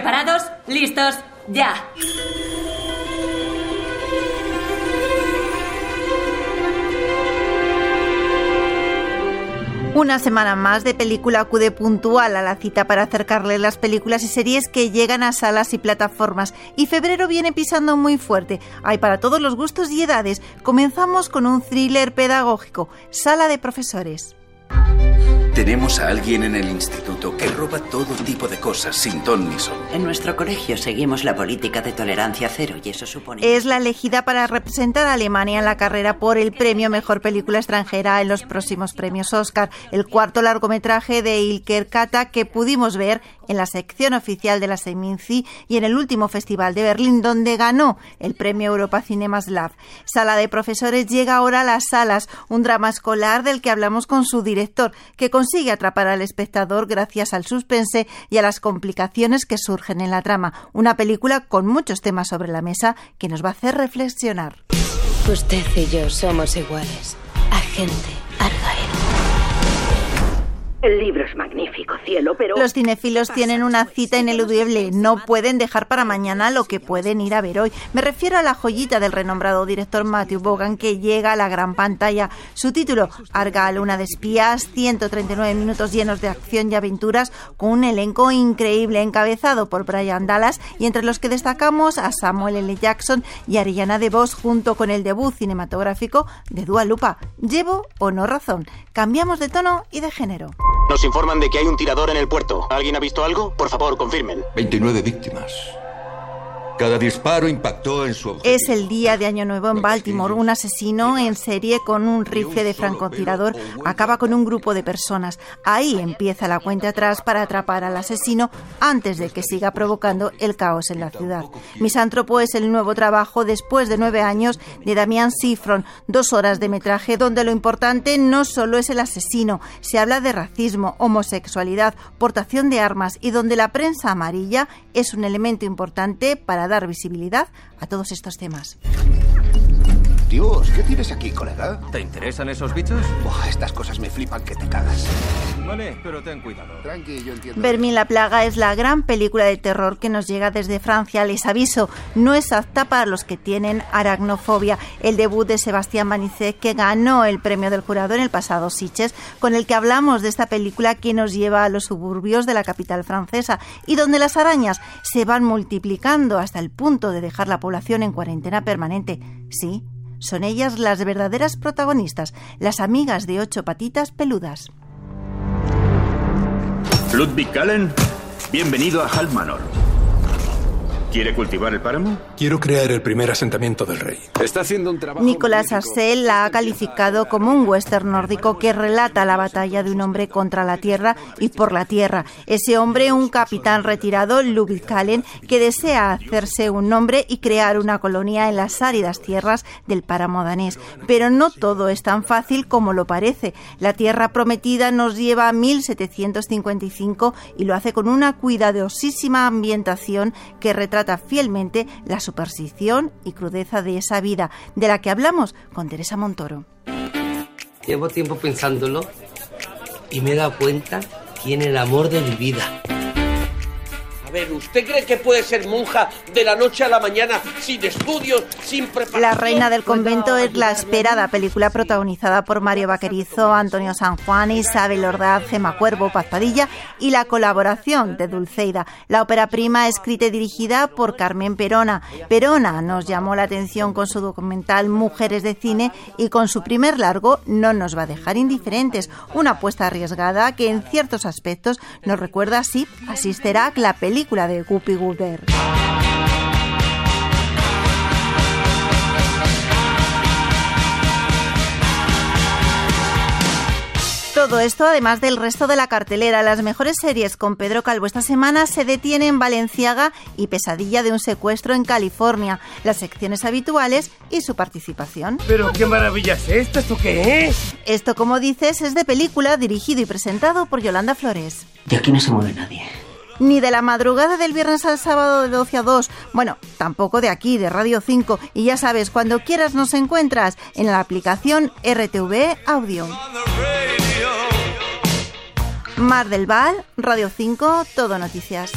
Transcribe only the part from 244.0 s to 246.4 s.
su documental Mujeres de Cine y